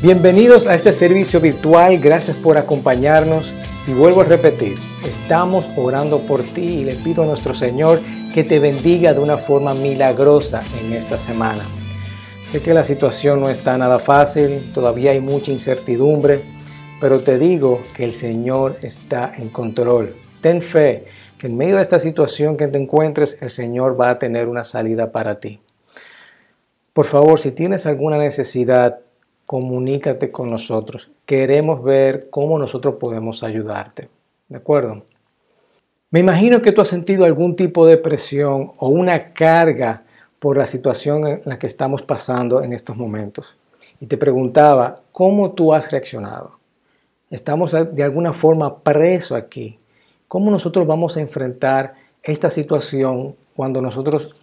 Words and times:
Bienvenidos 0.00 0.68
a 0.68 0.76
este 0.76 0.92
servicio 0.92 1.40
virtual, 1.40 1.98
gracias 1.98 2.36
por 2.36 2.56
acompañarnos 2.56 3.52
y 3.88 3.92
vuelvo 3.92 4.20
a 4.20 4.24
repetir, 4.26 4.76
estamos 5.04 5.66
orando 5.76 6.20
por 6.20 6.44
ti 6.44 6.60
y 6.60 6.84
le 6.84 6.94
pido 6.94 7.24
a 7.24 7.26
nuestro 7.26 7.52
Señor 7.52 8.00
que 8.32 8.44
te 8.44 8.60
bendiga 8.60 9.12
de 9.12 9.18
una 9.18 9.38
forma 9.38 9.74
milagrosa 9.74 10.62
en 10.80 10.92
esta 10.92 11.18
semana. 11.18 11.64
Sé 12.52 12.62
que 12.62 12.74
la 12.74 12.84
situación 12.84 13.40
no 13.40 13.48
está 13.48 13.76
nada 13.76 13.98
fácil, 13.98 14.70
todavía 14.72 15.10
hay 15.10 15.20
mucha 15.20 15.50
incertidumbre, 15.50 16.42
pero 17.00 17.18
te 17.18 17.36
digo 17.36 17.82
que 17.96 18.04
el 18.04 18.12
Señor 18.12 18.76
está 18.82 19.32
en 19.36 19.48
control. 19.48 20.14
Ten 20.40 20.62
fe 20.62 21.06
que 21.38 21.48
en 21.48 21.56
medio 21.56 21.74
de 21.74 21.82
esta 21.82 21.98
situación 21.98 22.56
que 22.56 22.68
te 22.68 22.78
encuentres, 22.78 23.36
el 23.40 23.50
Señor 23.50 24.00
va 24.00 24.10
a 24.10 24.18
tener 24.20 24.46
una 24.46 24.64
salida 24.64 25.10
para 25.10 25.40
ti. 25.40 25.58
Por 26.98 27.06
favor, 27.06 27.38
si 27.38 27.52
tienes 27.52 27.86
alguna 27.86 28.18
necesidad, 28.18 28.98
comunícate 29.46 30.32
con 30.32 30.50
nosotros. 30.50 31.12
Queremos 31.26 31.80
ver 31.84 32.28
cómo 32.28 32.58
nosotros 32.58 32.96
podemos 32.96 33.44
ayudarte. 33.44 34.08
¿De 34.48 34.56
acuerdo? 34.56 35.04
Me 36.10 36.18
imagino 36.18 36.60
que 36.60 36.72
tú 36.72 36.80
has 36.80 36.88
sentido 36.88 37.24
algún 37.24 37.54
tipo 37.54 37.86
de 37.86 37.98
presión 37.98 38.72
o 38.78 38.88
una 38.88 39.32
carga 39.32 40.02
por 40.40 40.56
la 40.56 40.66
situación 40.66 41.24
en 41.24 41.42
la 41.44 41.56
que 41.56 41.68
estamos 41.68 42.02
pasando 42.02 42.64
en 42.64 42.72
estos 42.72 42.96
momentos. 42.96 43.56
Y 44.00 44.06
te 44.06 44.16
preguntaba, 44.16 45.02
¿cómo 45.12 45.52
tú 45.52 45.72
has 45.72 45.88
reaccionado? 45.92 46.58
Estamos 47.30 47.76
de 47.92 48.02
alguna 48.02 48.32
forma 48.32 48.80
presos 48.80 49.38
aquí. 49.38 49.78
¿Cómo 50.26 50.50
nosotros 50.50 50.84
vamos 50.84 51.16
a 51.16 51.20
enfrentar 51.20 51.94
esta 52.24 52.50
situación 52.50 53.36
cuando 53.54 53.80
nosotros 53.80 54.34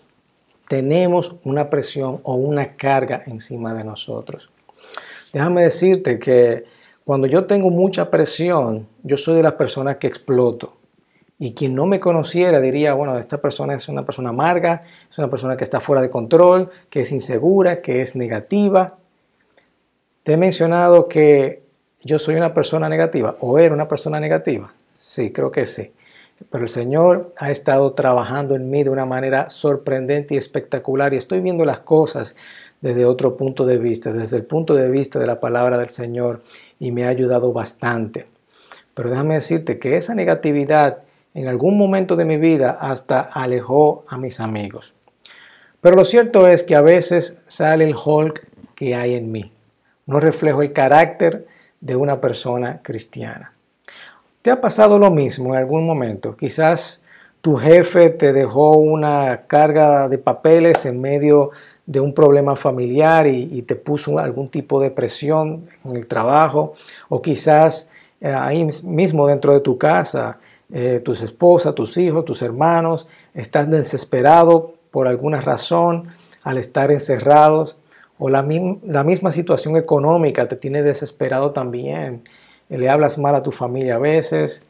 tenemos 0.68 1.36
una 1.44 1.70
presión 1.70 2.20
o 2.24 2.36
una 2.36 2.76
carga 2.76 3.24
encima 3.26 3.74
de 3.74 3.84
nosotros? 3.84 4.50
Déjame 5.34 5.64
decirte 5.64 6.18
que 6.18 6.66
cuando 7.04 7.28
yo 7.28 7.46
tengo 7.46 7.70
mucha 7.70 8.10
presión, 8.10 8.88
yo 9.04 9.18
soy 9.18 9.36
de 9.36 9.44
las 9.44 9.54
personas 9.54 9.98
que 9.98 10.08
exploto. 10.08 10.74
Y 11.38 11.54
quien 11.54 11.76
no 11.76 11.86
me 11.86 12.00
conociera 12.00 12.62
diría, 12.62 12.94
bueno, 12.94 13.20
esta 13.20 13.40
persona 13.40 13.76
es 13.76 13.90
una 13.90 14.06
persona 14.06 14.30
amarga, 14.30 14.84
es 15.12 15.18
una 15.18 15.30
persona 15.30 15.58
que 15.58 15.66
está 15.66 15.82
fuera 15.82 16.02
de 16.02 16.10
control, 16.10 16.70
que 16.90 17.02
es 17.02 17.12
insegura, 17.12 17.82
que 17.82 18.02
es 18.02 18.16
negativa. 18.16 18.96
Te 20.24 20.34
he 20.34 20.38
mencionado 20.38 21.08
que 21.08 21.62
yo 22.04 22.18
soy 22.20 22.36
una 22.36 22.54
persona 22.54 22.88
negativa 22.88 23.36
o 23.42 23.60
era 23.60 23.74
una 23.74 23.88
persona 23.88 24.20
negativa. 24.20 24.74
Sí, 24.98 25.32
creo 25.32 25.52
que 25.52 25.66
sí. 25.66 25.92
Pero 26.50 26.64
el 26.64 26.70
Señor 26.70 27.34
ha 27.38 27.52
estado 27.52 27.94
trabajando 27.94 28.56
en 28.56 28.70
mí 28.70 28.84
de 28.84 28.90
una 28.90 29.06
manera 29.06 29.50
sorprendente 29.50 30.36
y 30.36 30.38
espectacular 30.38 31.14
y 31.14 31.18
estoy 31.18 31.40
viendo 31.40 31.66
las 31.66 31.80
cosas 31.80 32.36
desde 32.82 33.06
otro 33.06 33.38
punto 33.38 33.66
de 33.66 33.78
vista, 33.78 34.12
desde 34.14 34.38
el 34.38 34.44
punto 34.44 34.76
de 34.76 34.90
vista 34.90 35.18
de 35.18 35.28
la 35.28 35.40
palabra 35.40 35.78
del 35.78 35.90
Señor 35.90 36.44
y 36.80 36.92
me 36.92 37.06
ha 37.06 37.10
ayudado 37.10 37.52
bastante. 37.54 38.28
Pero 38.94 39.10
déjame 39.10 39.36
decirte 39.36 39.80
que 39.80 39.98
esa 39.98 40.16
negatividad 40.16 41.00
en 41.34 41.48
algún 41.48 41.78
momento 41.78 42.16
de 42.16 42.26
mi 42.26 42.38
vida 42.38 42.72
hasta 42.72 43.20
alejó 43.20 44.06
a 44.08 44.18
mis 44.18 44.40
amigos. 44.40 44.94
Pero 45.82 45.96
lo 45.96 46.06
cierto 46.06 46.48
es 46.48 46.64
que 46.64 46.76
a 46.76 46.82
veces 46.82 47.42
sale 47.48 47.84
el 47.84 47.96
Hulk 47.96 48.48
que 48.76 48.96
hay 48.96 49.16
en 49.16 49.32
mí. 49.32 49.52
No 50.06 50.20
reflejo 50.20 50.62
el 50.62 50.74
carácter 50.74 51.48
de 51.82 51.96
una 51.96 52.22
persona 52.22 52.82
cristiana. 52.82 53.55
¿Te 54.46 54.52
ha 54.52 54.62
pasado 54.62 55.00
lo 55.00 55.10
mismo 55.10 55.56
en 55.56 55.60
algún 55.60 55.88
momento? 55.88 56.38
Quizás 56.38 57.02
tu 57.42 57.56
jefe 57.56 58.12
te 58.12 58.32
dejó 58.32 58.78
una 58.78 59.48
carga 59.48 60.08
de 60.08 60.20
papeles 60.20 60.86
en 60.86 61.02
medio 61.02 61.50
de 61.88 62.00
un 62.00 62.14
problema 62.14 62.56
familiar 62.56 63.26
y, 63.26 63.64
te 63.64 63.76
puso 63.76 64.20
algún 64.20 64.50
tipo 64.50 64.80
de 64.80 64.92
presión 64.92 65.66
en 65.84 65.96
el 65.96 66.06
trabajo 66.06 66.76
o 67.10 67.24
quizás 67.24 67.90
eh, 68.22 68.28
ahí 68.28 68.68
mismo 68.84 69.26
dentro 69.26 69.52
de 69.52 69.62
tu 69.62 69.80
casa, 69.80 70.38
eh, 70.72 71.02
tus 71.04 71.24
esposas, 71.24 71.74
tus 71.74 71.98
hijos, 71.98 72.24
tus 72.24 72.44
hermanos 72.44 73.08
están 73.34 73.72
desesperados 73.72 74.74
por 74.92 75.08
alguna 75.08 75.42
razón 75.42 76.10
al 76.44 76.60
estar 76.60 76.92
encerrados 76.92 77.78
o 78.20 78.30
la, 78.30 78.48
la 78.84 79.04
misma 79.04 79.32
situación 79.32 79.76
económica 79.76 80.48
te 80.48 80.56
tiene 80.56 80.84
desesperado 80.84 81.50
también. 81.50 82.22
Le 82.70 82.90
hablas 82.90 83.18
mal 83.18 83.36
a 83.36 83.44
tu 83.44 83.52
familia 83.52 83.96
a 83.96 84.00
veces 84.00 84.64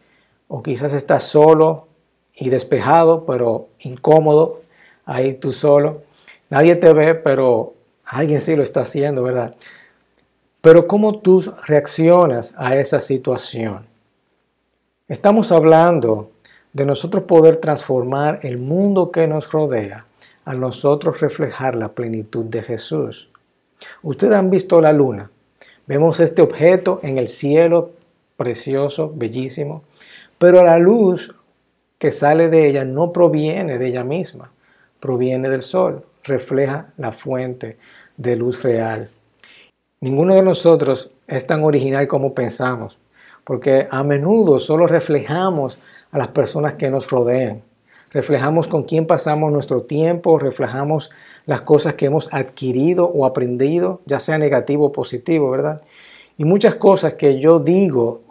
o 0.47 0.61
quizás 0.61 0.93
estás 0.93 1.23
solo 1.23 1.87
y 2.33 2.49
despejado 2.49 3.25
pero 3.25 3.69
incómodo 3.79 4.61
ahí 5.05 5.33
tú 5.33 5.51
solo 5.51 6.03
Nadie 6.49 6.75
te 6.75 6.93
ve, 6.93 7.15
pero 7.15 7.73
alguien 8.05 8.39
sí 8.39 8.55
lo 8.55 8.63
está 8.63 8.81
haciendo, 8.81 9.23
¿verdad? 9.23 9.55
Pero 10.61 10.87
¿cómo 10.87 11.19
tú 11.19 11.43
reaccionas 11.65 12.53
a 12.57 12.75
esa 12.75 12.99
situación? 12.99 13.85
Estamos 15.07 15.51
hablando 15.51 16.31
de 16.73 16.85
nosotros 16.85 17.23
poder 17.23 17.57
transformar 17.57 18.39
el 18.43 18.57
mundo 18.57 19.11
que 19.11 19.27
nos 19.27 19.51
rodea 19.51 20.05
a 20.43 20.53
nosotros 20.53 21.19
reflejar 21.19 21.75
la 21.75 21.89
plenitud 21.89 22.45
de 22.45 22.61
Jesús. 22.61 23.29
Ustedes 24.03 24.35
han 24.35 24.49
visto 24.49 24.79
la 24.81 24.93
luna. 24.93 25.31
Vemos 25.87 26.19
este 26.19 26.41
objeto 26.41 26.99
en 27.03 27.17
el 27.17 27.29
cielo, 27.29 27.91
precioso, 28.37 29.11
bellísimo, 29.15 29.83
pero 30.37 30.63
la 30.63 30.79
luz 30.79 31.33
que 31.97 32.11
sale 32.11 32.49
de 32.49 32.67
ella 32.67 32.85
no 32.85 33.11
proviene 33.11 33.77
de 33.77 33.87
ella 33.87 34.03
misma, 34.03 34.51
proviene 34.99 35.49
del 35.49 35.61
sol 35.61 36.03
refleja 36.25 36.87
la 36.97 37.11
fuente 37.11 37.77
de 38.17 38.35
luz 38.35 38.61
real. 38.63 39.09
Ninguno 40.01 40.35
de 40.35 40.43
nosotros 40.43 41.11
es 41.27 41.47
tan 41.47 41.63
original 41.63 42.07
como 42.07 42.33
pensamos, 42.33 42.97
porque 43.43 43.87
a 43.89 44.03
menudo 44.03 44.59
solo 44.59 44.87
reflejamos 44.87 45.79
a 46.11 46.17
las 46.17 46.27
personas 46.29 46.73
que 46.73 46.89
nos 46.89 47.09
rodean. 47.09 47.61
Reflejamos 48.11 48.67
con 48.67 48.83
quién 48.83 49.07
pasamos 49.07 49.51
nuestro 49.51 49.81
tiempo, 49.81 50.39
reflejamos 50.39 51.11
las 51.45 51.61
cosas 51.61 51.93
que 51.93 52.07
hemos 52.07 52.33
adquirido 52.33 53.07
o 53.07 53.25
aprendido, 53.25 54.01
ya 54.05 54.19
sea 54.19 54.37
negativo 54.37 54.85
o 54.85 54.91
positivo, 54.91 55.49
¿verdad? 55.51 55.81
Y 56.37 56.45
muchas 56.45 56.75
cosas 56.75 57.13
que 57.13 57.39
yo 57.39 57.59
digo 57.59 58.21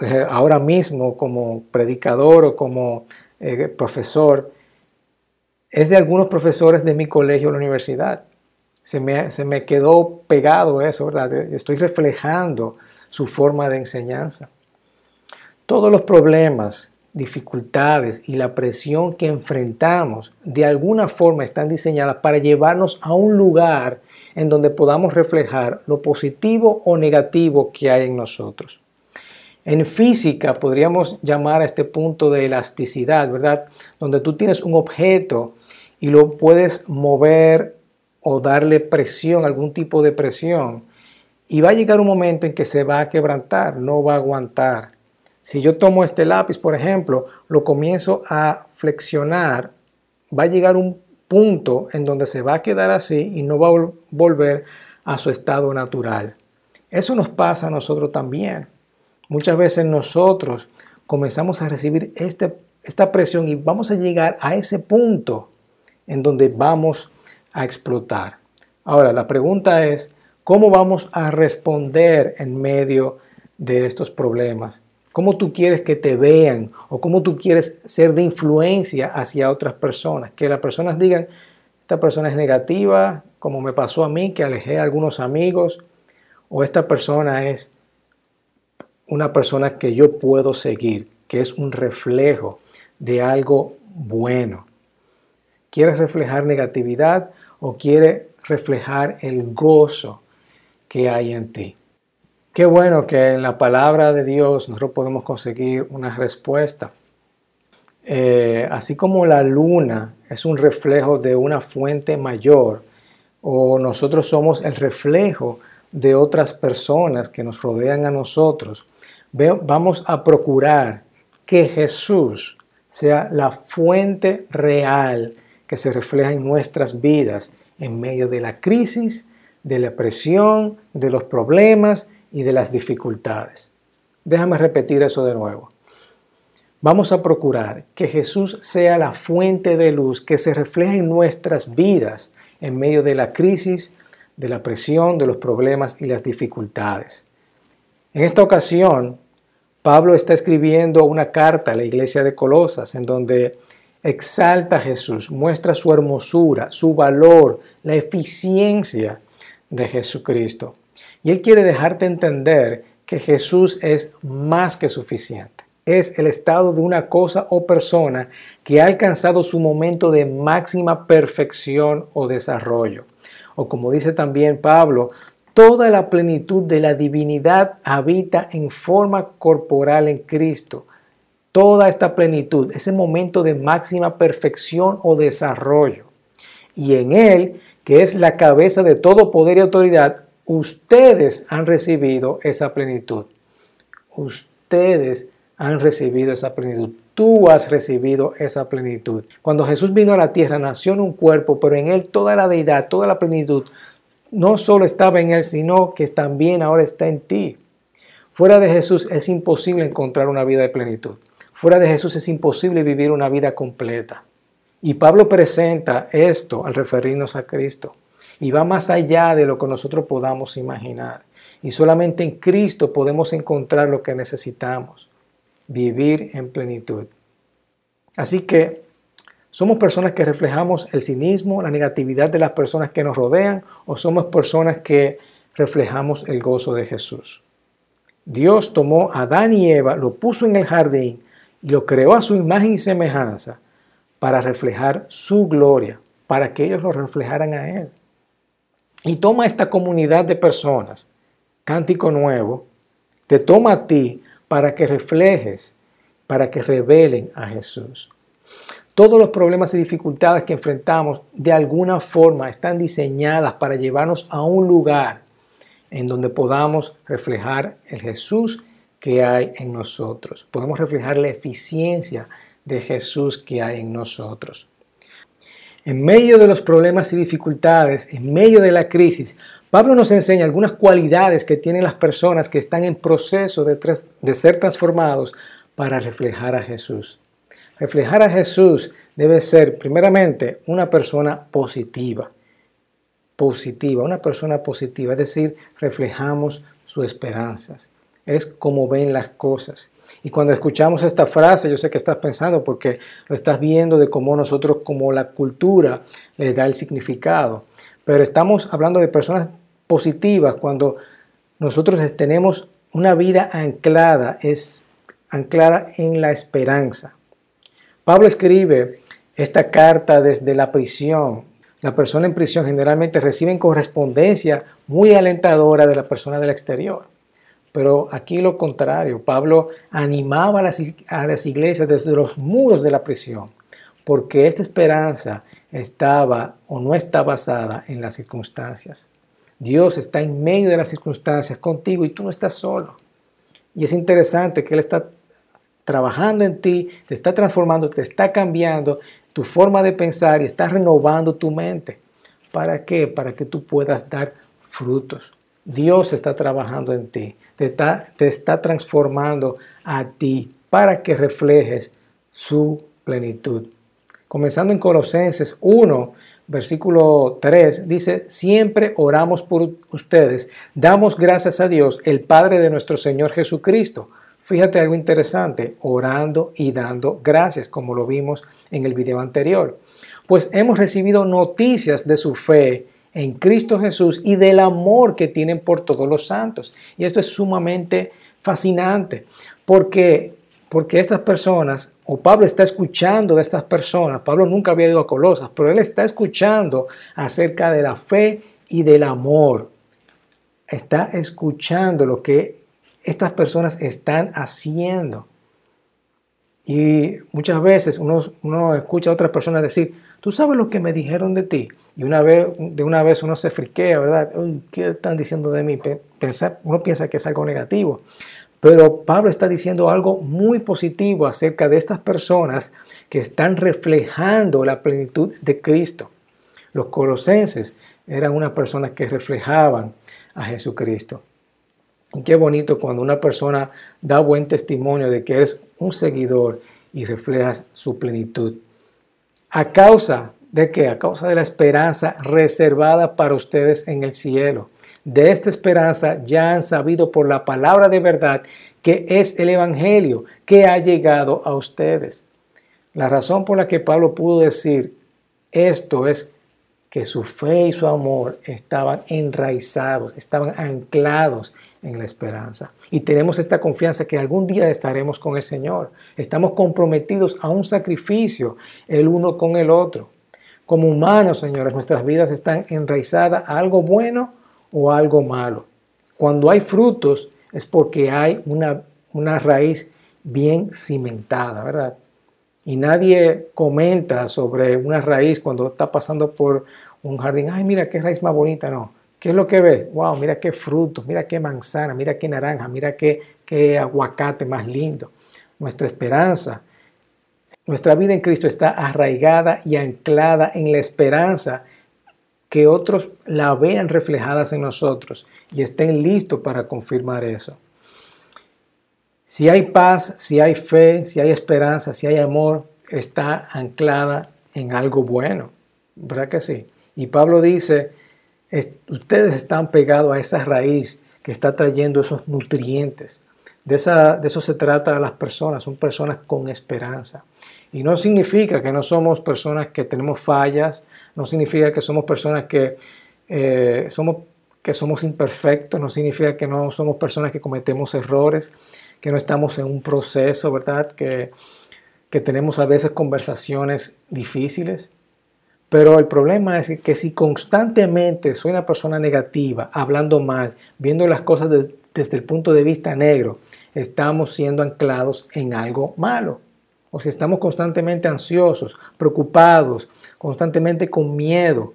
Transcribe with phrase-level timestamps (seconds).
[0.00, 3.06] eh, ahora mismo como predicador o como
[3.38, 4.52] eh, profesor,
[5.70, 8.24] es de algunos profesores de mi colegio o la universidad.
[8.82, 11.32] Se me, se me quedó pegado eso, ¿verdad?
[11.32, 12.76] Estoy reflejando
[13.10, 14.50] su forma de enseñanza.
[15.66, 22.38] Todos los problemas, dificultades y la presión que enfrentamos de alguna forma están diseñadas para
[22.38, 24.00] llevarnos a un lugar
[24.34, 28.80] en donde podamos reflejar lo positivo o negativo que hay en nosotros.
[29.64, 33.66] En física podríamos llamar a este punto de elasticidad, ¿verdad?
[33.98, 35.54] Donde tú tienes un objeto
[36.00, 37.76] y lo puedes mover
[38.20, 40.82] o darle presión, algún tipo de presión.
[41.46, 44.16] Y va a llegar un momento en que se va a quebrantar, no va a
[44.16, 44.94] aguantar.
[45.44, 49.72] Si yo tomo este lápiz, por ejemplo, lo comienzo a flexionar,
[50.36, 53.68] va a llegar un punto en donde se va a quedar así y no va
[53.68, 54.64] a volver
[55.04, 56.34] a su estado natural.
[56.90, 58.68] Eso nos pasa a nosotros también.
[59.28, 60.66] Muchas veces nosotros
[61.06, 65.50] comenzamos a recibir este, esta presión y vamos a llegar a ese punto
[66.06, 67.10] en donde vamos
[67.52, 68.38] a explotar.
[68.82, 70.10] Ahora, la pregunta es,
[70.42, 73.18] ¿cómo vamos a responder en medio
[73.58, 74.83] de estos problemas?
[75.14, 79.74] ¿Cómo tú quieres que te vean o cómo tú quieres ser de influencia hacia otras
[79.74, 80.32] personas?
[80.32, 81.28] Que las personas digan,
[81.80, 85.78] esta persona es negativa, como me pasó a mí, que alejé a algunos amigos,
[86.48, 87.70] o esta persona es
[89.06, 92.58] una persona que yo puedo seguir, que es un reflejo
[92.98, 94.66] de algo bueno.
[95.70, 100.22] ¿Quiere reflejar negatividad o quiere reflejar el gozo
[100.88, 101.76] que hay en ti.
[102.54, 106.92] Qué bueno que en la palabra de Dios nosotros podemos conseguir una respuesta.
[108.04, 112.84] Eh, así como la luna es un reflejo de una fuente mayor,
[113.42, 115.58] o nosotros somos el reflejo
[115.90, 118.86] de otras personas que nos rodean a nosotros,
[119.32, 121.02] vamos a procurar
[121.46, 122.56] que Jesús
[122.88, 125.34] sea la fuente real
[125.66, 129.26] que se refleja en nuestras vidas en medio de la crisis,
[129.64, 133.70] de la presión, de los problemas y de las dificultades.
[134.24, 135.70] Déjame repetir eso de nuevo.
[136.80, 141.74] Vamos a procurar que Jesús sea la fuente de luz que se refleja en nuestras
[141.74, 143.92] vidas en medio de la crisis,
[144.36, 147.24] de la presión, de los problemas y las dificultades.
[148.12, 149.18] En esta ocasión,
[149.82, 153.58] Pablo está escribiendo una carta a la iglesia de Colosas en donde
[154.02, 159.20] exalta a Jesús, muestra su hermosura, su valor, la eficiencia
[159.70, 160.74] de Jesucristo.
[161.24, 165.64] Y él quiere dejarte entender que Jesús es más que suficiente.
[165.86, 168.28] Es el estado de una cosa o persona
[168.62, 173.06] que ha alcanzado su momento de máxima perfección o desarrollo.
[173.56, 175.10] O como dice también Pablo,
[175.54, 180.86] toda la plenitud de la divinidad habita en forma corporal en Cristo.
[181.52, 186.04] Toda esta plenitud, ese momento de máxima perfección o desarrollo.
[186.74, 192.38] Y en Él, que es la cabeza de todo poder y autoridad, Ustedes han recibido
[192.42, 193.24] esa plenitud.
[194.14, 195.26] Ustedes
[195.56, 196.90] han recibido esa plenitud.
[197.14, 199.24] Tú has recibido esa plenitud.
[199.40, 202.46] Cuando Jesús vino a la tierra, nació en un cuerpo, pero en él toda la
[202.46, 203.64] deidad, toda la plenitud,
[204.30, 207.56] no solo estaba en él, sino que también ahora está en ti.
[208.34, 211.14] Fuera de Jesús es imposible encontrar una vida de plenitud.
[211.54, 214.24] Fuera de Jesús es imposible vivir una vida completa.
[214.82, 217.94] Y Pablo presenta esto al referirnos a Cristo
[218.40, 221.22] y va más allá de lo que nosotros podamos imaginar.
[221.62, 225.08] Y solamente en Cristo podemos encontrar lo que necesitamos,
[225.66, 227.06] vivir en plenitud.
[228.16, 228.82] Así que
[229.50, 233.96] somos personas que reflejamos el cinismo, la negatividad de las personas que nos rodean o
[233.96, 235.18] somos personas que
[235.54, 237.42] reflejamos el gozo de Jesús.
[238.24, 241.22] Dios tomó a Adán y Eva, lo puso en el jardín
[241.62, 243.58] y lo creó a su imagen y semejanza
[244.18, 247.90] para reflejar su gloria, para que ellos lo reflejaran a Él.
[249.04, 251.08] Y toma esta comunidad de personas,
[251.64, 252.66] cántico nuevo,
[253.26, 255.76] te toma a ti para que reflejes,
[256.26, 258.08] para que revelen a Jesús.
[258.94, 264.42] Todos los problemas y dificultades que enfrentamos de alguna forma están diseñadas para llevarnos a
[264.42, 265.22] un lugar
[265.90, 268.62] en donde podamos reflejar el Jesús
[269.00, 270.46] que hay en nosotros.
[270.50, 272.28] Podemos reflejar la eficiencia
[272.64, 274.66] de Jesús que hay en nosotros.
[275.86, 279.36] En medio de los problemas y dificultades, en medio de la crisis,
[279.70, 284.60] Pablo nos enseña algunas cualidades que tienen las personas que están en proceso de, ser
[284.60, 285.34] transformados
[285.74, 287.18] para reflejar a Jesús.
[287.78, 292.30] Reflejar a Jesús debe ser, primeramente, una persona positiva.
[293.36, 297.90] Positiva, una persona positiva, es decir, reflejamos sus esperanzas.
[298.24, 299.90] Es como ven las cosas.
[300.22, 304.08] Y cuando escuchamos esta frase, yo sé que estás pensando porque lo estás viendo de
[304.08, 306.02] cómo nosotros, como la cultura,
[306.36, 307.64] le da el significado.
[308.04, 309.48] Pero estamos hablando de personas
[309.86, 310.96] positivas cuando
[311.58, 314.82] nosotros tenemos una vida anclada, es
[315.30, 317.14] anclada en la esperanza.
[318.04, 319.00] Pablo escribe
[319.36, 321.44] esta carta desde la prisión.
[321.80, 327.06] La persona en prisión generalmente recibe correspondencia muy alentadora de la persona del exterior.
[327.74, 333.50] Pero aquí lo contrario, Pablo animaba a las, iglesias desde los muros de la prisión,
[334.04, 339.08] porque esta esperanza estaba o no está basada en las circunstancias.
[339.58, 342.96] Dios está en medio de las circunstancias contigo y tú no estás solo.
[343.74, 345.06] Y es interesante que Él está
[345.84, 349.00] trabajando en ti, te está transformando, te está cambiando
[349.32, 351.98] tu forma de pensar y está renovando tu mente.
[352.52, 353.08] ¿Para qué?
[353.08, 354.34] Para que tú puedas dar
[354.70, 355.32] frutos.
[355.64, 357.74] Dios está trabajando en ti, te
[358.26, 361.92] está, transformando a ti para que reflejes
[362.32, 363.68] su plenitud.
[364.28, 366.12] Comenzando en Colosenses 1,
[366.46, 372.96] versículo 3, dice, siempre oramos por ustedes, damos gracias a Dios, el Padre de nuestro
[372.96, 374.10] Señor Jesucristo.
[374.42, 379.78] Fíjate algo interesante, orando y dando gracias, como lo vimos en el video anterior.
[380.26, 385.60] Pues hemos recibido noticias de su fe en Cristo Jesús y del amor que tienen
[385.60, 386.74] por todos los santos.
[386.98, 389.24] Y esto es sumamente fascinante
[389.64, 390.34] porque,
[390.68, 395.06] porque estas personas o Pablo está escuchando de estas personas, Pablo nunca había ido a
[395.06, 399.70] Colosas, pero él está escuchando acerca de la fe y del amor.
[400.68, 402.62] Está escuchando lo que
[403.04, 405.26] estas personas están haciendo.
[406.66, 410.92] Y muchas veces uno, uno escucha a otras personas decir, tú sabes lo que me
[410.92, 411.68] dijeron de ti.
[411.96, 414.32] Y una vez, de una vez uno se friquea, ¿verdad?
[414.70, 415.80] ¿Qué están diciendo de mí?
[416.64, 418.00] uno piensa que es algo negativo.
[418.60, 422.72] Pero Pablo está diciendo algo muy positivo acerca de estas personas
[423.10, 426.10] que están reflejando la plenitud de Cristo.
[426.72, 427.74] Los colosenses
[428.06, 429.92] eran unas personas que reflejaban
[430.34, 431.22] a Jesucristo.
[432.14, 433.70] Y qué bonito cuando una persona
[434.00, 436.60] da buen testimonio de que eres un seguidor
[436.92, 438.54] y reflejas su plenitud.
[439.50, 440.86] ¿A causa de qué?
[440.86, 444.70] A causa de la esperanza reservada para ustedes en el cielo.
[445.02, 448.42] De esta esperanza ya han sabido por la palabra de verdad
[448.80, 452.22] que es el Evangelio que ha llegado a ustedes.
[452.92, 454.94] La razón por la que Pablo pudo decir
[455.50, 456.30] esto es
[456.88, 462.70] que su fe y su amor estaban enraizados, estaban anclados en la esperanza.
[462.92, 465.90] Y tenemos esta confianza que algún día estaremos con el Señor.
[466.16, 468.56] Estamos comprometidos a un sacrificio
[468.86, 470.13] el uno con el otro.
[470.66, 474.32] Como humanos, señores, nuestras vidas están enraizadas a algo bueno
[474.72, 475.66] o algo malo.
[476.16, 479.90] Cuando hay frutos es porque hay una, una raíz
[480.22, 481.94] bien cimentada, ¿verdad?
[482.64, 486.64] Y nadie comenta sobre una raíz cuando está pasando por
[487.02, 487.50] un jardín.
[487.50, 488.92] Ay, mira qué raíz más bonita, no.
[489.18, 489.92] ¿Qué es lo que ves?
[489.92, 494.66] Wow, mira qué frutos, mira qué manzana, mira qué naranja, mira qué, qué aguacate más
[494.66, 495.10] lindo.
[495.58, 496.62] Nuestra esperanza,
[497.66, 501.64] nuestra vida en Cristo está arraigada y anclada en la esperanza
[502.48, 507.56] que otros la vean reflejadas en nosotros y estén listos para confirmar eso.
[509.24, 514.72] Si hay paz, si hay fe, si hay esperanza, si hay amor, está anclada en
[514.72, 515.50] algo bueno.
[515.96, 516.66] ¿Verdad que sí?
[516.94, 517.92] Y Pablo dice,
[518.88, 523.22] ustedes están pegados a esa raíz que está trayendo esos nutrientes.
[523.64, 527.24] De, esa, de eso se trata a las personas, son personas con esperanza.
[527.74, 530.80] Y no significa que no somos personas que tenemos fallas,
[531.16, 532.76] no significa que somos personas que,
[533.28, 534.18] eh, somos,
[534.62, 538.52] que somos imperfectos, no significa que no somos personas que cometemos errores
[539.00, 540.92] que no estamos en un proceso, ¿verdad?
[540.92, 541.32] Que,
[542.10, 544.88] que tenemos a veces conversaciones difíciles.
[545.68, 551.22] Pero el problema es que si constantemente soy una persona negativa, hablando mal, viendo las
[551.22, 551.50] cosas
[551.92, 553.40] desde el punto de vista negro,
[553.74, 556.40] estamos siendo anclados en algo malo.
[556.94, 561.72] O si estamos constantemente ansiosos, preocupados, constantemente con miedo,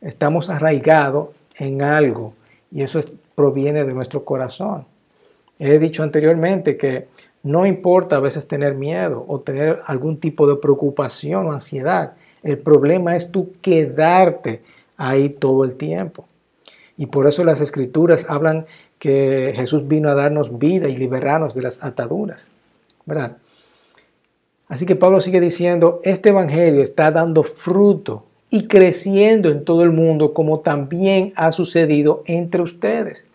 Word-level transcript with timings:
estamos 0.00 0.48
arraigados 0.48 1.30
en 1.56 1.82
algo 1.82 2.34
y 2.70 2.82
eso 2.82 3.00
proviene 3.34 3.84
de 3.84 3.94
nuestro 3.94 4.24
corazón. 4.24 4.86
He 5.58 5.80
dicho 5.80 6.04
anteriormente 6.04 6.76
que 6.76 7.08
no 7.42 7.66
importa 7.66 8.14
a 8.14 8.20
veces 8.20 8.46
tener 8.46 8.76
miedo 8.76 9.24
o 9.26 9.40
tener 9.40 9.80
algún 9.86 10.20
tipo 10.20 10.46
de 10.46 10.54
preocupación 10.54 11.48
o 11.48 11.52
ansiedad. 11.52 12.12
El 12.44 12.58
problema 12.58 13.16
es 13.16 13.32
tú 13.32 13.50
quedarte 13.60 14.62
ahí 14.96 15.30
todo 15.30 15.64
el 15.64 15.74
tiempo. 15.74 16.26
Y 16.96 17.06
por 17.06 17.26
eso 17.26 17.42
las 17.42 17.60
escrituras 17.60 18.24
hablan 18.28 18.66
que 19.00 19.52
Jesús 19.56 19.88
vino 19.88 20.10
a 20.10 20.14
darnos 20.14 20.60
vida 20.60 20.88
y 20.88 20.96
liberarnos 20.96 21.56
de 21.56 21.62
las 21.62 21.82
ataduras. 21.82 22.52
¿Verdad? 23.04 23.38
Así 24.70 24.86
que 24.86 24.94
Pablo 24.94 25.20
sigue 25.20 25.40
diciendo, 25.40 26.00
este 26.04 26.28
evangelio 26.28 26.80
está 26.80 27.10
dando 27.10 27.42
fruto 27.42 28.24
y 28.50 28.68
creciendo 28.68 29.50
en 29.50 29.64
todo 29.64 29.82
el 29.82 29.90
mundo 29.90 30.32
como 30.32 30.60
también 30.60 31.32
ha 31.34 31.50
sucedido 31.50 32.22
entre 32.24 32.62
ustedes. 32.62 33.26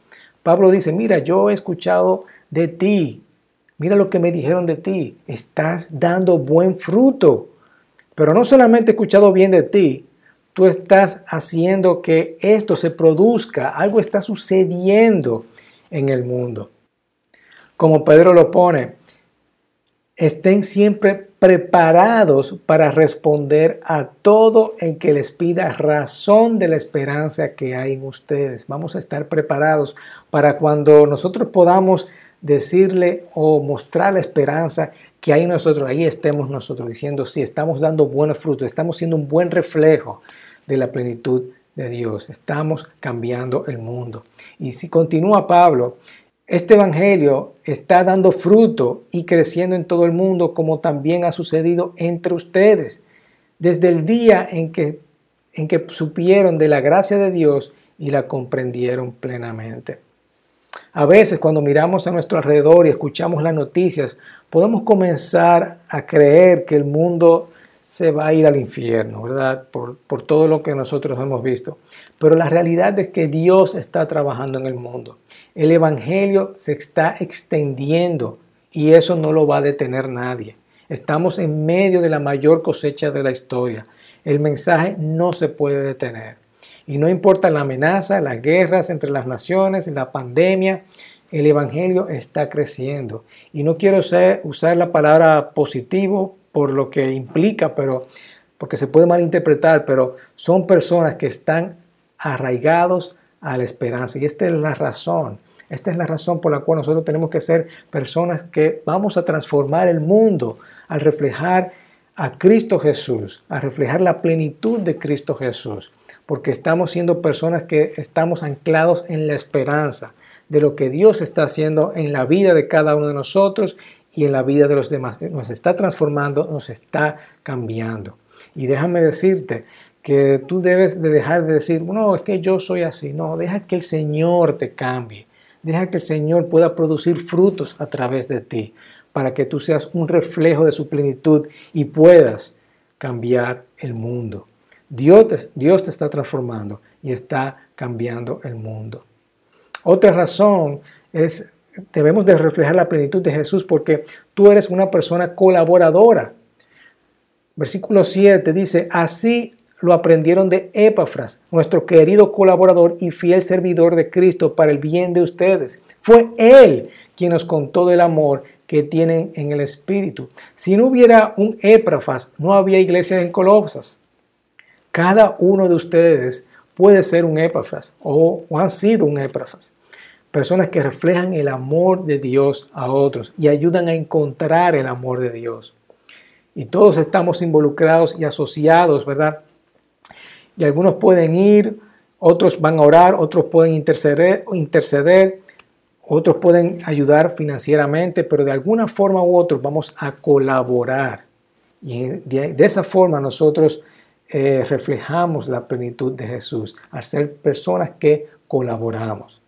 Pablo 0.43 0.71
dice, 0.71 0.93
mira, 0.93 1.19
yo 1.19 1.49
he 1.49 1.53
escuchado 1.53 2.23
de 2.49 2.69
ti, 2.69 3.21
mira 3.77 3.97
lo 3.97 4.09
que 4.09 4.19
me 4.19 4.31
dijeron 4.31 4.65
de 4.65 4.77
ti, 4.77 5.17
estás 5.27 5.89
dando 5.91 6.37
buen 6.37 6.79
fruto. 6.79 7.49
Pero 8.15 8.33
no 8.33 8.45
solamente 8.45 8.91
he 8.91 8.93
escuchado 8.93 9.33
bien 9.33 9.51
de 9.51 9.63
ti, 9.63 10.05
tú 10.53 10.67
estás 10.67 11.19
haciendo 11.27 12.01
que 12.01 12.37
esto 12.39 12.77
se 12.77 12.91
produzca, 12.91 13.71
algo 13.71 13.99
está 13.99 14.21
sucediendo 14.21 15.43
en 15.91 16.07
el 16.07 16.23
mundo. 16.23 16.69
Como 17.75 18.05
Pedro 18.05 18.33
lo 18.33 18.51
pone, 18.51 18.93
estén 20.15 20.63
siempre 20.63 21.27
preparados 21.39 22.55
para 22.65 22.91
responder 22.91 23.79
a 23.83 24.07
todo 24.21 24.75
el 24.79 24.97
que 24.97 25.13
les 25.13 25.31
pida 25.31 25.73
razón 25.73 26.57
de 26.57 26.69
la 26.69 26.77
esperanza 26.77 27.53
que 27.53 27.75
hay 27.75 27.93
en 27.93 28.03
ustedes. 28.05 28.67
Vamos 28.67 28.95
a 28.95 28.99
estar 28.99 29.27
preparados 29.27 29.95
para 30.29 30.57
cuando 30.57 31.05
nosotros 31.05 31.49
podamos 31.49 32.07
decirle 32.41 33.25
o 33.33 33.61
mostrar 33.61 34.13
la 34.13 34.19
esperanza 34.19 34.91
que 35.19 35.33
hay 35.33 35.43
en 35.43 35.49
nosotros, 35.49 35.89
ahí 35.89 36.03
estemos 36.03 36.49
nosotros 36.49 36.87
diciendo, 36.87 37.25
sí, 37.25 37.41
estamos 37.41 37.79
dando 37.79 38.05
buenos 38.05 38.37
frutos, 38.37 38.67
estamos 38.67 38.97
siendo 38.97 39.15
un 39.15 39.27
buen 39.27 39.49
reflejo 39.49 40.21
de 40.67 40.77
la 40.77 40.91
plenitud 40.91 41.45
de 41.73 41.89
Dios, 41.89 42.29
estamos 42.29 42.87
cambiando 42.99 43.65
el 43.65 43.79
mundo. 43.79 44.23
Y 44.59 44.73
si 44.73 44.87
continúa 44.87 45.47
Pablo, 45.47 45.97
este 46.47 46.75
Evangelio 46.75 47.53
está 47.63 48.03
dando 48.03 48.31
fruto 48.31 49.03
y 49.11 49.25
creciendo 49.25 49.75
en 49.75 49.85
todo 49.85 50.05
el 50.05 50.11
mundo 50.11 50.53
como 50.53 50.79
también 50.79 51.25
ha 51.25 51.31
sucedido 51.31 51.93
entre 51.97 52.35
ustedes. 52.35 53.01
Desde 53.57 53.89
el 53.89 54.05
día 54.05 54.47
en 54.49 54.71
que, 54.71 54.99
en 55.53 55.67
que 55.67 55.83
supieron 55.89 56.57
de 56.57 56.67
la 56.67 56.81
gracia 56.81 57.17
de 57.17 57.31
Dios 57.31 57.73
y 57.97 58.11
la 58.11 58.27
comprendieron 58.27 59.11
plenamente. 59.13 59.99
A 60.93 61.05
veces 61.05 61.39
cuando 61.39 61.61
miramos 61.61 62.05
a 62.05 62.11
nuestro 62.11 62.37
alrededor 62.37 62.85
y 62.85 62.89
escuchamos 62.89 63.41
las 63.41 63.53
noticias, 63.53 64.17
podemos 64.49 64.83
comenzar 64.83 65.79
a 65.89 66.05
creer 66.05 66.65
que 66.65 66.75
el 66.75 66.85
mundo 66.85 67.49
se 67.87 68.11
va 68.11 68.27
a 68.27 68.33
ir 68.33 68.45
al 68.47 68.55
infierno, 68.55 69.21
¿verdad? 69.21 69.67
Por, 69.69 69.97
por 69.97 70.21
todo 70.21 70.47
lo 70.47 70.61
que 70.61 70.75
nosotros 70.75 71.19
hemos 71.19 71.43
visto. 71.43 71.77
Pero 72.19 72.35
la 72.35 72.49
realidad 72.49 72.97
es 72.99 73.09
que 73.09 73.27
Dios 73.27 73.75
está 73.75 74.07
trabajando 74.07 74.59
en 74.59 74.65
el 74.65 74.75
mundo. 74.75 75.17
El 75.53 75.71
Evangelio 75.71 76.53
se 76.57 76.73
está 76.73 77.15
extendiendo 77.19 78.39
y 78.71 78.93
eso 78.93 79.15
no 79.15 79.31
lo 79.31 79.47
va 79.47 79.57
a 79.57 79.61
detener 79.61 80.09
nadie. 80.09 80.55
Estamos 80.89 81.39
en 81.39 81.65
medio 81.65 82.01
de 82.01 82.09
la 82.09 82.19
mayor 82.19 82.61
cosecha 82.61 83.11
de 83.11 83.23
la 83.23 83.31
historia. 83.31 83.87
El 84.23 84.39
mensaje 84.39 84.95
no 84.99 85.33
se 85.33 85.49
puede 85.49 85.81
detener. 85.81 86.37
Y 86.87 86.97
no 86.97 87.09
importa 87.09 87.49
la 87.49 87.61
amenaza, 87.61 88.21
las 88.21 88.41
guerras 88.41 88.89
entre 88.89 89.09
las 89.09 89.25
naciones, 89.25 89.87
la 89.87 90.11
pandemia, 90.11 90.83
el 91.31 91.47
Evangelio 91.47 92.09
está 92.09 92.49
creciendo. 92.49 93.23
Y 93.51 93.63
no 93.63 93.75
quiero 93.75 93.99
usar 94.43 94.77
la 94.77 94.91
palabra 94.91 95.51
positivo 95.51 96.37
por 96.55 96.71
lo 96.71 96.89
que 96.89 97.11
implica, 97.11 97.75
pero 97.75 98.07
porque 98.57 98.77
se 98.77 98.87
puede 98.87 99.05
malinterpretar, 99.05 99.83
pero 99.83 100.15
son 100.35 100.65
personas 100.65 101.15
que 101.15 101.27
están 101.27 101.75
arraigados 102.17 103.17
a 103.41 103.57
la 103.57 103.65
esperanza. 103.65 104.19
Y 104.19 104.23
esta 104.23 104.45
es 104.45 104.53
la 104.53 104.73
razón. 104.73 105.37
Esta 105.69 105.91
es 105.91 105.97
la 105.97 106.05
razón 106.05 106.39
por 106.39 106.53
la 106.53 106.61
cual 106.61 106.77
nosotros 106.77 107.03
tenemos 107.03 107.29
que 107.29 107.41
ser 107.41 107.67
personas 107.89 108.43
que 108.43 108.81
vamos 108.85 109.17
a 109.17 109.25
transformar 109.25 109.89
el 109.89 109.99
mundo 109.99 110.57
al 110.87 111.01
reflejar 111.01 111.73
a 112.15 112.31
Cristo 112.31 112.79
Jesús, 112.79 113.43
a 113.49 113.59
reflejar 113.59 113.99
la 113.99 114.21
plenitud 114.21 114.79
de 114.79 114.97
Cristo 114.97 115.35
Jesús, 115.35 115.91
porque 116.25 116.51
estamos 116.51 116.89
siendo 116.89 117.21
personas 117.21 117.63
que 117.63 117.91
estamos 117.97 118.43
anclados 118.43 119.03
en 119.09 119.27
la 119.27 119.35
esperanza 119.35 120.13
de 120.49 120.61
lo 120.61 120.75
que 120.75 120.89
Dios 120.89 121.21
está 121.21 121.43
haciendo 121.43 121.93
en 121.95 122.13
la 122.13 122.25
vida 122.25 122.53
de 122.53 122.67
cada 122.67 122.95
uno 122.95 123.07
de 123.07 123.13
nosotros 123.13 123.77
y 124.13 124.25
en 124.25 124.31
la 124.31 124.43
vida 124.43 124.67
de 124.67 124.75
los 124.75 124.89
demás. 124.89 125.21
Nos 125.21 125.49
está 125.49 125.75
transformando, 125.75 126.47
nos 126.51 126.69
está 126.69 127.17
cambiando. 127.43 128.17
Y 128.53 128.67
déjame 128.67 129.01
decirte 129.01 129.65
que 130.01 130.39
tú 130.39 130.61
debes 130.61 131.01
de 131.01 131.09
dejar 131.09 131.45
de 131.45 131.55
decir, 131.55 131.81
no, 131.81 132.15
es 132.15 132.21
que 132.21 132.39
yo 132.39 132.59
soy 132.59 132.83
así. 132.83 133.11
No, 133.11 133.37
deja 133.37 133.61
que 133.61 133.75
el 133.75 133.81
Señor 133.81 134.57
te 134.57 134.73
cambie. 134.73 135.27
Deja 135.63 135.89
que 135.89 135.97
el 135.97 136.01
Señor 136.01 136.47
pueda 136.47 136.75
producir 136.75 137.25
frutos 137.27 137.75
a 137.79 137.87
través 137.87 138.27
de 138.27 138.41
ti 138.41 138.73
para 139.11 139.33
que 139.33 139.45
tú 139.45 139.59
seas 139.59 139.89
un 139.93 140.07
reflejo 140.07 140.65
de 140.65 140.71
su 140.71 140.89
plenitud 140.89 141.47
y 141.73 141.85
puedas 141.85 142.53
cambiar 142.97 143.65
el 143.77 143.93
mundo. 143.93 144.47
Dios 144.89 145.49
Dios 145.55 145.83
te 145.83 145.89
está 145.89 146.09
transformando 146.09 146.81
y 147.01 147.11
está 147.11 147.67
cambiando 147.75 148.41
el 148.43 148.55
mundo. 148.55 149.05
Otra 149.87 150.11
razón 150.11 150.81
es, 151.13 151.47
debemos 151.93 152.25
de 152.25 152.35
reflejar 152.35 152.75
la 152.75 152.89
plenitud 152.89 153.21
de 153.21 153.31
Jesús 153.31 153.63
porque 153.63 154.03
tú 154.33 154.51
eres 154.51 154.67
una 154.69 154.89
persona 154.89 155.35
colaboradora. 155.35 156.33
Versículo 157.55 158.03
7 158.03 158.51
dice, 158.51 158.87
así 158.89 159.53
lo 159.81 159.93
aprendieron 159.93 160.49
de 160.49 160.71
Epafras, 160.73 161.39
nuestro 161.51 161.85
querido 161.85 162.31
colaborador 162.31 162.97
y 162.99 163.11
fiel 163.11 163.43
servidor 163.43 163.95
de 163.95 164.09
Cristo 164.09 164.55
para 164.55 164.71
el 164.71 164.79
bien 164.79 165.13
de 165.13 165.21
ustedes. 165.21 165.79
Fue 166.01 166.29
Él 166.39 166.89
quien 167.15 167.31
nos 167.31 167.45
contó 167.45 167.85
del 167.85 168.01
amor 168.01 168.41
que 168.65 168.81
tienen 168.81 169.33
en 169.35 169.51
el 169.51 169.61
Espíritu. 169.61 170.29
Si 170.55 170.75
no 170.75 170.87
hubiera 170.87 171.35
un 171.37 171.57
Epafras, 171.61 172.31
no 172.39 172.53
había 172.53 172.79
iglesia 172.79 173.21
en 173.21 173.31
Colosas. 173.31 174.01
Cada 174.91 175.35
uno 175.37 175.69
de 175.69 175.75
ustedes 175.75 176.47
puede 176.75 177.03
ser 177.03 177.25
un 177.25 177.37
Epafras 177.37 177.93
o, 178.01 178.43
han 178.51 178.71
sido 178.71 179.05
un 179.05 179.19
Epafras. 179.19 179.73
Personas 180.31 180.69
que 180.69 180.83
reflejan 180.83 181.33
el 181.33 181.47
amor 181.47 182.05
de 182.05 182.19
Dios 182.19 182.69
a 182.73 182.91
otros 182.91 183.33
y 183.37 183.47
ayudan 183.47 183.87
a 183.87 183.93
encontrar 183.93 184.75
el 184.75 184.87
amor 184.87 185.19
de 185.19 185.31
Dios. 185.31 185.73
Y 186.53 186.65
todos 186.65 186.97
estamos 186.97 187.41
involucrados 187.41 188.17
y 188.19 188.25
asociados, 188.25 189.05
¿verdad? 189.05 189.39
Y 190.57 190.63
algunos 190.63 190.95
pueden 190.95 191.35
ir, 191.35 191.79
otros 192.19 192.59
van 192.59 192.79
a 192.79 192.81
orar, 192.81 193.15
otros 193.15 193.45
pueden 193.45 193.73
interceder, 193.73 194.45
interceder 194.53 195.41
otros 196.07 196.37
pueden 196.37 196.79
ayudar 196.85 197.33
financieramente, 197.35 198.23
pero 198.23 198.45
de 198.45 198.51
alguna 198.51 198.87
forma 198.87 199.23
u 199.23 199.35
otra 199.35 199.57
vamos 199.57 199.95
a 199.97 200.11
colaborar. 200.11 201.25
Y 201.81 202.05
de, 202.05 202.55
esa 202.59 202.83
forma 202.83 203.19
nosotros 203.19 203.81
eh, 204.29 204.65
reflejamos 204.67 205.47
la 205.47 205.67
plenitud 205.67 206.11
de 206.13 206.27
Jesús, 206.27 206.75
al 206.91 207.03
ser 207.03 207.35
personas 207.35 207.91
que 207.99 208.27
colaboramos. 208.47 209.41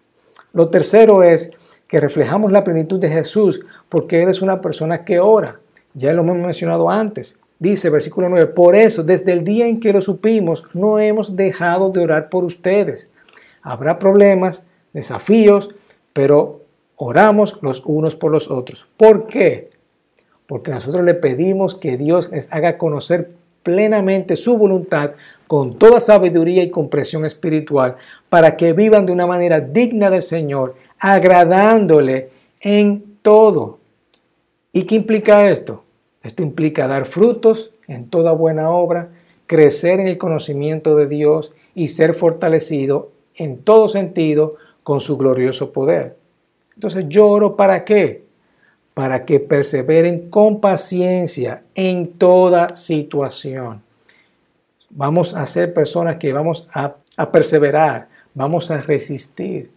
Lo 0.53 0.69
tercero 0.69 1.23
es 1.23 1.49
que 1.87 1.99
reflejamos 1.99 2.51
la 2.51 2.63
plenitud 2.63 2.99
de 2.99 3.09
Jesús 3.09 3.61
porque 3.89 4.21
eres 4.21 4.41
una 4.41 4.61
persona 4.61 5.03
que 5.03 5.19
ora. 5.19 5.59
Ya 5.93 6.13
lo 6.13 6.21
hemos 6.21 6.37
mencionado 6.37 6.89
antes. 6.89 7.37
Dice 7.59 7.89
versículo 7.89 8.29
9, 8.29 8.47
por 8.47 8.75
eso 8.75 9.03
desde 9.03 9.33
el 9.33 9.43
día 9.43 9.67
en 9.67 9.79
que 9.79 9.93
lo 9.93 10.01
supimos 10.01 10.63
no 10.73 10.99
hemos 10.99 11.35
dejado 11.35 11.89
de 11.89 12.01
orar 12.01 12.29
por 12.29 12.43
ustedes. 12.43 13.09
Habrá 13.63 13.97
problemas, 13.97 14.67
desafíos, 14.93 15.73
pero 16.13 16.61
oramos 16.97 17.57
los 17.61 17.81
unos 17.85 18.15
por 18.15 18.31
los 18.31 18.51
otros. 18.51 18.87
¿Por 18.95 19.27
qué? 19.27 19.71
Porque 20.45 20.71
nosotros 20.71 21.03
le 21.03 21.15
pedimos 21.15 21.75
que 21.75 21.97
Dios 21.97 22.31
les 22.31 22.47
haga 22.51 22.77
conocer 22.77 23.31
plenamente 23.67 24.37
su 24.37 24.57
voluntad 24.57 25.11
con 25.45 25.77
toda 25.77 25.99
sabiduría 25.99 26.63
y 26.63 26.69
comprensión 26.69 27.25
espiritual 27.25 27.97
para 28.29 28.55
que 28.55 28.71
vivan 28.71 29.05
de 29.05 29.11
una 29.11 29.27
manera 29.27 29.59
digna 29.59 30.09
del 30.09 30.21
Señor, 30.21 30.75
agradándole 30.99 32.29
en 32.61 33.17
todo. 33.21 33.79
¿Y 34.71 34.83
qué 34.83 34.95
implica 34.95 35.49
esto? 35.49 35.83
Esto 36.23 36.43
implica 36.43 36.87
dar 36.87 37.07
frutos 37.07 37.71
en 37.89 38.09
toda 38.09 38.31
buena 38.31 38.69
obra, 38.69 39.09
crecer 39.47 39.99
en 39.99 40.07
el 40.07 40.17
conocimiento 40.17 40.95
de 40.95 41.07
Dios 41.07 41.51
y 41.75 41.89
ser 41.89 42.13
fortalecido 42.13 43.11
en 43.35 43.57
todo 43.57 43.89
sentido 43.89 44.55
con 44.83 45.01
su 45.01 45.17
glorioso 45.17 45.73
poder. 45.73 46.15
Entonces 46.75 47.03
yo 47.09 47.27
oro 47.27 47.57
para 47.57 47.83
qué? 47.83 48.23
Para 48.97 49.25
que 49.25 49.39
perseveren 49.39 50.31
con 50.31 50.59
paciencia 50.59 51.61
en 51.75 52.07
toda 52.07 52.75
situación. 52.75 53.83
Vamos 54.89 55.35
a 55.35 55.45
ser 55.45 55.71
personas 55.71 56.17
que 56.17 56.33
vamos 56.33 56.67
a, 56.73 56.95
perseverar, 57.31 58.07
vamos 58.33 58.71
a 58.71 58.79
resistir. 58.79 59.69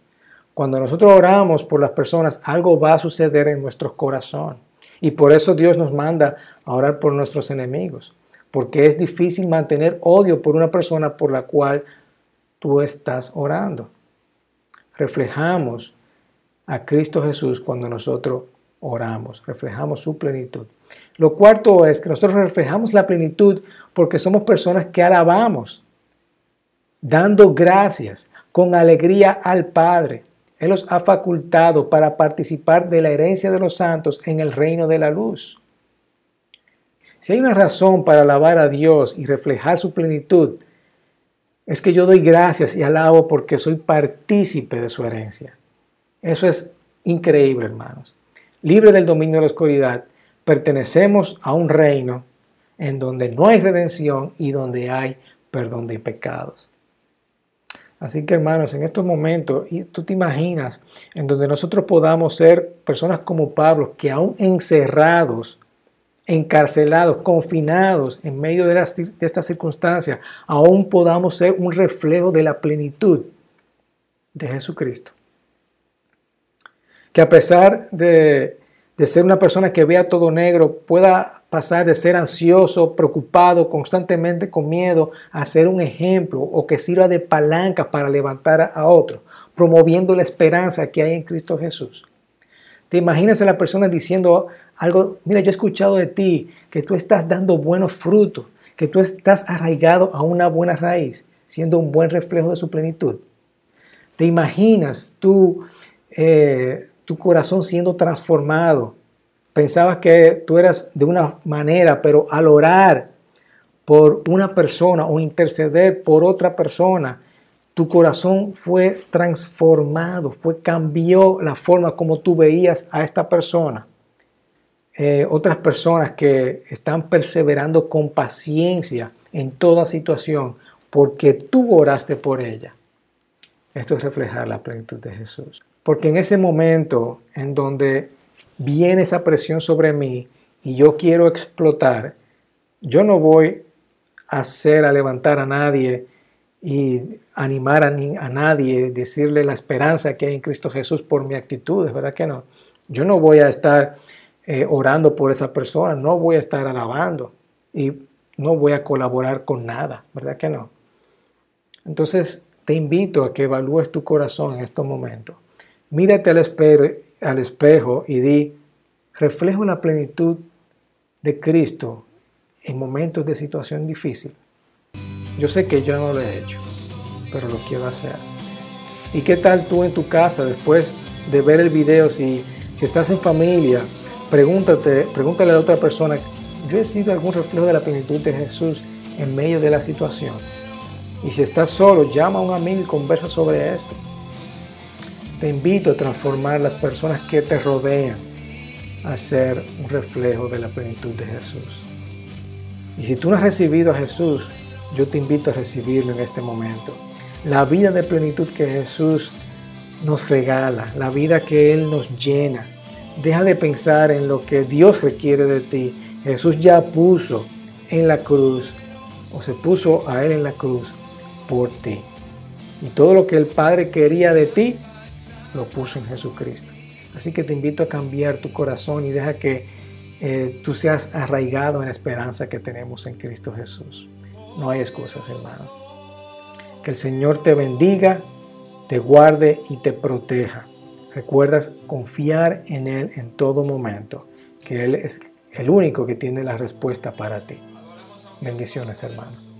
Cuando 0.55 0.79
nosotros 0.79 1.13
oramos 1.13 1.63
por 1.63 1.79
las 1.79 1.91
personas, 1.91 2.39
algo 2.43 2.79
va 2.79 2.95
a 2.95 2.99
suceder 2.99 3.47
en 3.49 3.61
nuestro 3.61 3.93
corazón. 3.93 4.57
Y 4.99 5.11
por 5.11 5.31
eso 5.33 5.53
Dios 5.53 5.77
nos 5.77 5.93
manda 5.93 6.37
a 6.65 6.73
orar 6.73 6.97
por 6.97 7.13
nuestros 7.13 7.51
enemigos. 7.51 8.15
Porque 8.49 8.87
es 8.87 8.97
difícil 8.97 9.47
mantener 9.47 9.99
odio 10.01 10.41
por 10.41 10.55
una 10.55 10.71
persona 10.71 11.15
por 11.15 11.31
la 11.31 11.43
cual 11.43 11.83
tú 12.57 12.81
estás 12.81 13.31
orando 13.35 13.89
reflejamos 15.01 15.95
a 16.67 16.85
Cristo 16.85 17.23
Jesús 17.23 17.59
cuando 17.59 17.89
nosotros 17.89 18.43
oramos, 18.81 19.41
reflejamos 19.45 20.01
su 20.01 20.17
plenitud. 20.17 20.67
Lo 21.15 21.35
cuarto 21.35 21.85
es 21.85 22.01
que 22.01 22.09
nosotros 22.09 22.33
reflejamos 22.33 22.93
la 22.93 23.07
plenitud 23.07 23.63
porque 23.93 24.19
somos 24.19 24.43
personas 24.43 24.87
que 24.87 25.01
alabamos, 25.01 25.83
dando 26.99 27.53
gracias 27.53 28.29
con 28.51 28.75
alegría 28.75 29.31
al 29.31 29.67
Padre. 29.67 30.23
Él 30.59 30.69
los 30.69 30.85
ha 30.89 30.99
facultado 30.99 31.89
para 31.89 32.17
participar 32.17 32.89
de 32.89 33.01
la 33.01 33.09
herencia 33.09 33.49
de 33.49 33.59
los 33.59 33.77
santos 33.77 34.19
en 34.25 34.39
el 34.39 34.51
reino 34.51 34.87
de 34.87 34.99
la 34.99 35.09
luz. 35.09 35.61
Si 37.19 37.33
hay 37.33 37.39
una 37.39 37.53
razón 37.53 38.03
para 38.03 38.21
alabar 38.21 38.57
a 38.57 38.67
Dios 38.67 39.17
y 39.17 39.25
reflejar 39.25 39.77
su 39.77 39.93
plenitud, 39.93 40.57
es 41.65 41.81
que 41.81 41.93
yo 41.93 42.05
doy 42.05 42.19
gracias 42.19 42.75
y 42.75 42.83
alabo 42.83 43.27
porque 43.27 43.59
soy 43.59 43.75
partícipe 43.75 44.81
de 44.81 44.89
su 44.89 45.05
herencia. 45.05 45.55
Eso 46.21 46.47
es 46.47 46.71
increíble, 47.03 47.65
hermanos. 47.65 48.15
Libre 48.61 48.91
del 48.91 49.05
dominio 49.05 49.35
de 49.35 49.41
la 49.41 49.47
oscuridad, 49.47 50.05
pertenecemos 50.43 51.39
a 51.41 51.53
un 51.53 51.69
reino 51.69 52.23
en 52.77 52.99
donde 52.99 53.29
no 53.29 53.47
hay 53.47 53.59
redención 53.59 54.33
y 54.37 54.51
donde 54.51 54.89
hay 54.89 55.17
perdón 55.49 55.87
de 55.87 55.99
pecados. 55.99 56.69
Así 57.99 58.25
que 58.25 58.33
hermanos, 58.33 58.73
en 58.73 58.83
estos 58.83 59.05
momentos, 59.05 59.67
tú 59.91 60.03
te 60.03 60.13
imaginas, 60.13 60.81
en 61.13 61.27
donde 61.27 61.47
nosotros 61.47 61.85
podamos 61.85 62.35
ser 62.35 62.73
personas 62.83 63.19
como 63.19 63.51
Pablo, 63.51 63.93
que 63.95 64.09
aún 64.09 64.35
encerrados 64.39 65.59
encarcelados, 66.25 67.17
confinados 67.17 68.19
en 68.23 68.39
medio 68.39 68.65
de, 68.65 68.73
de 68.73 69.25
esta 69.25 69.41
circunstancia, 69.41 70.19
aún 70.47 70.89
podamos 70.89 71.35
ser 71.35 71.55
un 71.57 71.71
reflejo 71.71 72.31
de 72.31 72.43
la 72.43 72.59
plenitud 72.59 73.25
de 74.33 74.47
Jesucristo. 74.47 75.11
Que 77.11 77.21
a 77.21 77.29
pesar 77.29 77.89
de, 77.91 78.59
de 78.97 79.07
ser 79.07 79.25
una 79.25 79.39
persona 79.39 79.73
que 79.73 79.85
vea 79.85 80.09
todo 80.09 80.31
negro, 80.31 80.77
pueda 80.85 81.41
pasar 81.49 81.85
de 81.85 81.95
ser 81.95 82.15
ansioso, 82.15 82.95
preocupado, 82.95 83.69
constantemente 83.69 84.49
con 84.49 84.69
miedo, 84.69 85.11
a 85.31 85.45
ser 85.45 85.67
un 85.67 85.81
ejemplo 85.81 86.39
o 86.39 86.65
que 86.65 86.79
sirva 86.79 87.09
de 87.09 87.19
palanca 87.19 87.91
para 87.91 88.07
levantar 88.07 88.71
a 88.73 88.85
otro, 88.85 89.21
promoviendo 89.53 90.15
la 90.15 90.23
esperanza 90.23 90.87
que 90.87 91.01
hay 91.01 91.13
en 91.13 91.23
Cristo 91.23 91.57
Jesús. 91.57 92.05
¿Te 92.87 92.97
imaginas 92.97 93.41
a 93.41 93.45
la 93.45 93.57
persona 93.57 93.89
diciendo 93.89 94.47
algo, 94.77 95.17
mira, 95.25 95.41
yo 95.41 95.47
he 95.47 95.51
escuchado 95.51 95.95
de 95.95 96.07
ti 96.07 96.49
que 96.69 96.83
tú 96.83 96.95
estás 96.95 97.27
dando 97.27 97.57
buenos 97.57 97.93
frutos, 97.93 98.47
que 98.75 98.87
tú 98.87 98.99
estás 98.99 99.43
arraigado 99.47 100.11
a 100.13 100.23
una 100.23 100.47
buena 100.47 100.75
raíz, 100.75 101.25
siendo 101.45 101.79
un 101.79 101.91
buen 101.91 102.09
reflejo 102.09 102.49
de 102.49 102.55
su 102.55 102.69
plenitud. 102.69 103.17
¿Te 104.15 104.25
imaginas 104.25 105.13
tú, 105.19 105.65
eh, 106.15 106.89
tu 107.11 107.17
corazón 107.17 107.61
siendo 107.61 107.93
transformado? 107.97 108.95
Pensabas 109.51 109.97
que 109.97 110.45
tú 110.47 110.57
eras 110.57 110.89
de 110.93 111.03
una 111.03 111.35
manera, 111.43 112.01
pero 112.01 112.25
al 112.31 112.47
orar 112.47 113.09
por 113.83 114.23
una 114.29 114.55
persona 114.55 115.05
o 115.05 115.19
interceder 115.19 116.03
por 116.03 116.23
otra 116.23 116.55
persona, 116.55 117.21
tu 117.73 117.89
corazón 117.89 118.53
fue 118.53 118.97
transformado, 119.09 120.31
fue 120.39 120.61
cambió 120.61 121.41
la 121.41 121.57
forma 121.57 121.97
como 121.97 122.19
tú 122.19 122.33
veías 122.33 122.87
a 122.91 123.03
esta 123.03 123.27
persona. 123.27 123.85
Eh, 124.97 125.27
otras 125.29 125.57
personas 125.57 126.11
que 126.11 126.63
están 126.69 127.09
perseverando 127.09 127.89
con 127.89 128.07
paciencia 128.07 129.11
en 129.33 129.51
toda 129.51 129.85
situación 129.85 130.55
porque 130.89 131.33
tú 131.33 131.75
oraste 131.75 132.15
por 132.15 132.39
ella. 132.39 132.73
Esto 133.73 133.97
es 133.97 134.01
reflejar 134.01 134.47
la 134.47 134.63
plenitud 134.63 135.01
de 135.01 135.11
Jesús. 135.11 135.61
Porque 135.83 136.09
en 136.09 136.17
ese 136.17 136.37
momento 136.37 137.21
en 137.33 137.55
donde 137.55 138.11
viene 138.57 139.01
esa 139.01 139.23
presión 139.23 139.61
sobre 139.61 139.93
mí 139.93 140.27
y 140.61 140.75
yo 140.75 140.97
quiero 140.97 141.27
explotar, 141.27 142.15
yo 142.81 143.03
no 143.03 143.19
voy 143.19 143.63
a 144.27 144.39
hacer, 144.39 144.85
a 144.85 144.91
levantar 144.91 145.39
a 145.39 145.45
nadie 145.45 146.07
y 146.61 147.19
animar 147.33 147.83
a, 147.83 147.89
nadie, 147.91 148.91
decirle 148.91 149.43
la 149.43 149.53
esperanza 149.53 150.15
que 150.15 150.27
hay 150.27 150.35
en 150.35 150.41
Cristo 150.41 150.69
Jesús 150.69 151.01
por 151.01 151.25
mi 151.25 151.35
actitud, 151.35 151.91
verdad 151.91 152.13
que 152.13 152.27
no. 152.27 152.43
Yo 152.87 153.03
no 153.03 153.19
voy 153.19 153.39
a 153.39 153.49
estar 153.49 153.95
eh, 154.45 154.65
orando 154.69 155.15
por 155.15 155.31
esa 155.31 155.53
persona, 155.53 155.95
no 155.95 156.17
voy 156.17 156.35
a 156.35 156.39
estar 156.39 156.67
alabando 156.67 157.33
y 157.73 157.93
no 158.37 158.55
voy 158.55 158.73
a 158.73 158.83
colaborar 158.83 159.45
con 159.45 159.65
nada, 159.65 160.05
¿verdad 160.13 160.37
que 160.37 160.49
no? 160.49 160.69
Entonces 161.85 162.45
te 162.65 162.73
invito 162.73 163.23
a 163.23 163.33
que 163.33 163.43
evalúes 163.43 163.91
tu 163.91 164.03
corazón 164.03 164.55
en 164.55 164.63
estos 164.63 164.85
momentos. 164.85 165.35
Mírate 165.91 166.29
al 166.29 167.37
espejo, 167.37 168.05
y 168.07 168.21
di, 168.21 168.55
reflejo 169.13 169.65
la 169.65 169.81
plenitud 169.81 170.37
de 171.21 171.37
Cristo 171.37 172.05
en 172.63 172.79
momentos 172.79 173.25
de 173.25 173.35
situación 173.35 173.87
difícil. 173.87 174.31
Yo 175.37 175.49
sé 175.49 175.67
que 175.67 175.83
yo 175.83 175.97
no 175.97 176.13
lo 176.13 176.21
he 176.21 176.39
hecho, 176.39 176.59
pero 177.33 177.49
lo 177.49 177.57
quiero 177.67 177.87
hacer. 177.87 178.15
¿Y 179.13 179.19
qué 179.19 179.35
tal 179.35 179.67
tú 179.67 179.83
en 179.83 179.93
tu 179.93 180.07
casa 180.07 180.45
después 180.45 180.95
de 181.29 181.41
ver 181.41 181.59
el 181.59 181.69
video, 181.69 182.09
si, 182.09 182.41
estás 182.81 183.09
en 183.09 183.19
familia, 183.19 183.81
pregúntale 184.29 185.51
a 185.51 185.55
la 185.55 185.59
otra 185.59 185.75
persona, 185.75 186.15
¿yo 186.69 186.77
he 186.77 186.85
sido 186.85 187.11
algún 187.11 187.33
reflejo 187.33 187.65
de 187.65 187.73
la 187.73 187.81
plenitud 187.81 188.21
de 188.21 188.31
Jesús 188.31 188.81
en 189.19 189.35
medio 189.35 189.59
de 189.59 189.69
la 189.69 189.81
situación? 189.81 190.35
Y 191.21 191.31
si 191.31 191.41
estás 191.41 191.69
solo, 191.69 192.09
llama 192.09 192.39
a 192.39 192.43
un 192.43 192.53
amigo 192.53 192.81
y 192.81 192.85
conversa 192.85 193.27
sobre 193.27 193.75
esto. 193.75 193.93
Te 195.41 195.49
invito 195.49 195.89
a 195.89 195.93
transformar 195.95 196.59
las 196.59 196.75
personas 196.75 197.19
que 197.21 197.41
te 197.41 197.57
rodean 197.57 198.15
a 199.03 199.17
ser 199.17 199.63
un 199.83 199.89
reflejo 199.89 200.47
de 200.47 200.59
la 200.59 200.67
plenitud 200.67 201.09
de 201.15 201.25
Jesús. 201.25 201.79
Y 202.95 203.01
si 203.01 203.15
tú 203.15 203.31
no 203.31 203.37
has 203.37 203.41
recibido 203.41 203.91
a 203.91 203.97
Jesús, 203.97 204.49
yo 204.95 205.07
te 205.07 205.17
invito 205.17 205.49
a 205.49 205.53
recibirlo 205.53 206.13
en 206.13 206.19
este 206.19 206.41
momento. 206.41 206.95
La 207.43 207.65
vida 207.65 207.89
de 207.89 208.03
plenitud 208.03 208.47
que 208.49 208.67
Jesús 208.67 209.31
nos 210.05 210.29
regala, 210.29 210.85
la 210.95 211.09
vida 211.09 211.39
que 211.39 211.73
Él 211.73 211.89
nos 211.89 212.23
llena. 212.23 212.63
Deja 213.23 213.43
de 213.43 213.55
pensar 213.55 214.11
en 214.11 214.27
lo 214.27 214.43
que 214.43 214.61
Dios 214.61 215.01
requiere 215.01 215.45
de 215.45 215.61
ti. 215.61 215.95
Jesús 216.23 216.59
ya 216.59 216.83
puso 216.83 217.47
en 217.89 218.07
la 218.07 218.19
cruz, 218.19 218.73
o 219.33 219.41
se 219.41 219.53
puso 219.53 220.07
a 220.07 220.23
Él 220.23 220.33
en 220.33 220.43
la 220.43 220.51
cruz 220.51 220.93
por 221.49 221.69
ti. 221.69 221.99
Y 222.83 222.89
todo 222.89 223.15
lo 223.15 223.25
que 223.25 223.37
el 223.37 223.47
Padre 223.47 223.89
quería 223.89 224.35
de 224.35 224.45
ti, 224.45 224.77
lo 225.53 225.65
puso 225.65 225.99
en 225.99 226.05
Jesucristo. 226.05 226.71
Así 227.15 227.31
que 227.31 227.43
te 227.43 227.53
invito 227.53 227.83
a 227.83 227.87
cambiar 227.87 228.37
tu 228.37 228.51
corazón 228.53 229.05
y 229.05 229.11
deja 229.11 229.35
que 229.35 229.65
eh, 230.21 230.61
tú 230.63 230.73
seas 230.73 231.09
arraigado 231.13 231.79
en 231.79 231.85
la 231.85 231.91
esperanza 231.91 232.47
que 232.47 232.59
tenemos 232.59 233.05
en 233.07 233.15
Cristo 233.15 233.53
Jesús. 233.53 234.07
No 234.57 234.69
hay 234.69 234.79
excusas, 234.79 235.27
hermano. 235.27 235.69
Que 236.83 236.91
el 236.91 236.97
Señor 236.97 237.41
te 237.43 237.53
bendiga, 237.53 238.21
te 238.87 238.99
guarde 238.99 239.59
y 239.69 239.77
te 239.77 239.93
proteja. 239.93 240.65
Recuerdas 241.13 241.71
confiar 241.87 242.63
en 242.67 242.87
Él 242.87 243.11
en 243.15 243.31
todo 243.31 243.63
momento, 243.63 244.27
que 244.63 244.85
Él 244.85 244.95
es 244.95 245.19
el 245.51 245.69
único 245.69 246.05
que 246.05 246.15
tiene 246.15 246.43
la 246.43 246.55
respuesta 246.55 247.11
para 247.11 247.39
ti. 247.41 247.59
Bendiciones, 248.41 249.03
hermano. 249.03 249.50